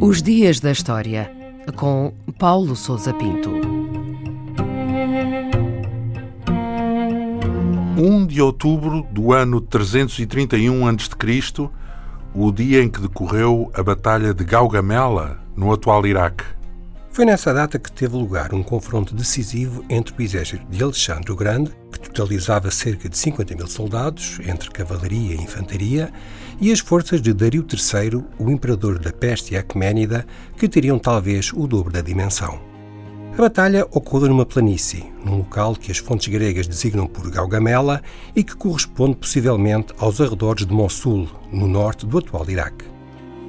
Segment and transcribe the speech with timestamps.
[0.00, 1.30] Os Dias da História,
[1.76, 3.50] com Paulo Souza Pinto.
[7.96, 11.70] 1 de outubro do ano 331 a.C.,
[12.34, 16.44] o dia em que decorreu a Batalha de Gaugamela, no atual Iraque.
[17.12, 21.36] Foi nessa data que teve lugar um confronto decisivo entre o exército de Alexandre o
[21.36, 26.12] Grande, que totalizava cerca de 50 mil soldados, entre cavalaria e infantaria,
[26.60, 31.66] e as forças de Dario III, o imperador da Peste Aquemênida, que teriam talvez o
[31.66, 32.60] dobro da dimensão.
[33.32, 38.02] A batalha ocorreu numa planície, num local que as fontes gregas designam por Gaugamela
[38.36, 42.91] e que corresponde possivelmente aos arredores de Mossul, no norte do atual Iraque.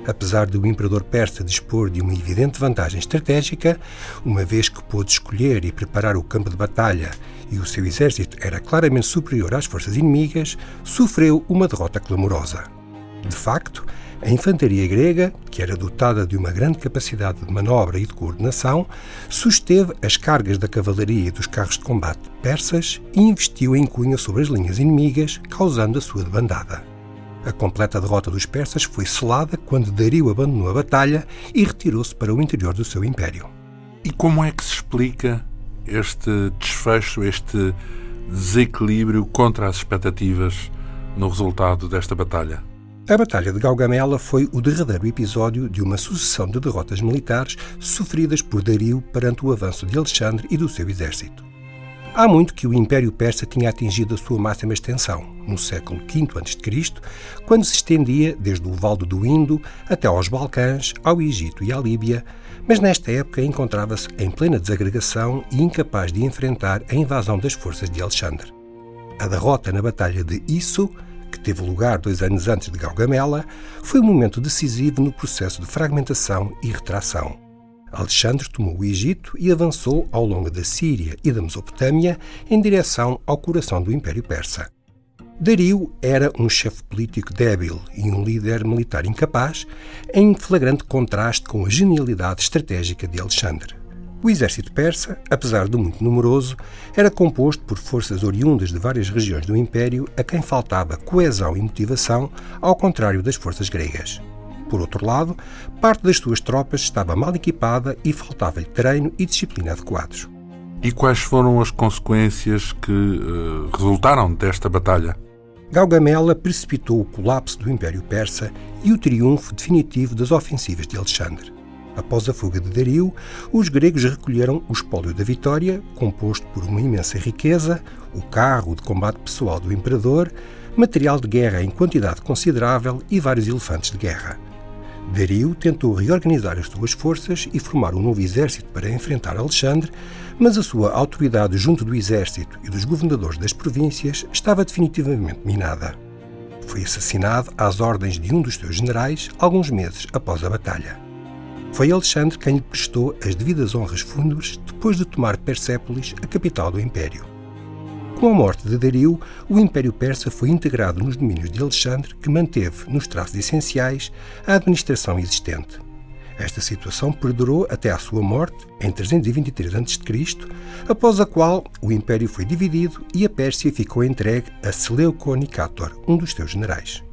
[0.06, 3.80] Apesar de o imperador persa dispor de uma evidente vantagem estratégica,
[4.26, 7.12] uma vez que pôde escolher e preparar o campo de batalha
[7.50, 12.64] e o seu exército era claramente superior às forças inimigas, sofreu uma derrota clamorosa.
[13.28, 13.86] De facto,
[14.22, 18.88] a infantaria grega, que era dotada de uma grande capacidade de manobra e de coordenação,
[19.30, 24.18] susteve as cargas da cavalaria e dos carros de combate persas e investiu em cunha
[24.18, 26.93] sobre as linhas inimigas, causando a sua debandada.
[27.46, 32.34] A completa derrota dos persas foi selada quando Dario abandonou a batalha e retirou-se para
[32.34, 33.50] o interior do seu império.
[34.04, 35.44] E como é que se explica
[35.86, 37.74] este desfecho, este
[38.30, 40.72] desequilíbrio contra as expectativas
[41.18, 42.64] no resultado desta batalha?
[43.10, 48.42] A Batalha de Gaugamela foi o derradeiro episódio de uma sucessão de derrotas militares sofridas
[48.42, 51.53] por Dario perante o avanço de Alexandre e do seu exército.
[52.16, 56.28] Há muito que o Império Persa tinha atingido a sua máxima extensão, no século V
[56.36, 57.02] a.C.,
[57.48, 61.78] quando se estendia desde o Vale do Indo até aos Balcãs, ao Egito e à
[61.80, 62.24] Líbia,
[62.68, 67.90] mas nesta época encontrava-se em plena desagregação e incapaz de enfrentar a invasão das forças
[67.90, 68.54] de Alexandre.
[69.20, 70.88] A derrota na Batalha de Isso,
[71.32, 73.44] que teve lugar dois anos antes de Gaugamela,
[73.82, 77.53] foi um momento decisivo no processo de fragmentação e retração.
[77.94, 82.18] Alexandre tomou o Egito e avançou ao longo da Síria e da Mesopotâmia
[82.50, 84.70] em direção ao coração do Império Persa.
[85.40, 89.66] Dario era um chefe político débil e um líder militar incapaz,
[90.14, 93.76] em flagrante contraste com a genialidade estratégica de Alexandre.
[94.24, 96.56] O exército persa, apesar de muito numeroso,
[96.96, 101.62] era composto por forças oriundas de várias regiões do Império a quem faltava coesão e
[101.62, 102.32] motivação,
[102.62, 104.22] ao contrário das forças gregas.
[104.74, 105.38] Por outro lado,
[105.80, 110.28] parte das suas tropas estava mal equipada e faltava-lhe treino e disciplina adequados.
[110.82, 115.16] E quais foram as consequências que uh, resultaram desta batalha?
[115.72, 118.52] Gaugamela precipitou o colapso do Império Persa
[118.84, 121.54] e o triunfo definitivo das ofensivas de Alexandre.
[121.96, 123.14] Após a fuga de Dario,
[123.52, 127.80] os gregos recolheram o espólio da vitória, composto por uma imensa riqueza,
[128.12, 130.32] o carro de combate pessoal do imperador,
[130.76, 134.40] material de guerra em quantidade considerável e vários elefantes de guerra.
[135.12, 139.92] Dario tentou reorganizar as suas forças e formar um novo exército para enfrentar Alexandre,
[140.40, 145.96] mas a sua autoridade junto do exército e dos governadores das províncias estava definitivamente minada.
[146.68, 150.98] Foi assassinado às ordens de um dos seus generais alguns meses após a batalha.
[151.74, 156.72] Foi Alexandre quem lhe prestou as devidas honras fúnebres depois de tomar Persépolis, a capital
[156.72, 157.33] do império.
[158.24, 159.20] Com a morte de Dario,
[159.50, 164.14] o Império Persa foi integrado nos domínios de Alexandre, que manteve, nos traços essenciais,
[164.48, 165.78] a administração existente.
[166.40, 170.38] Esta situação perdurou até à sua morte, em 323 a.C.,
[170.88, 175.92] após a qual o Império foi dividido e a Pérsia ficou entregue a Seleuco Nicator,
[176.08, 177.04] um dos seus generais.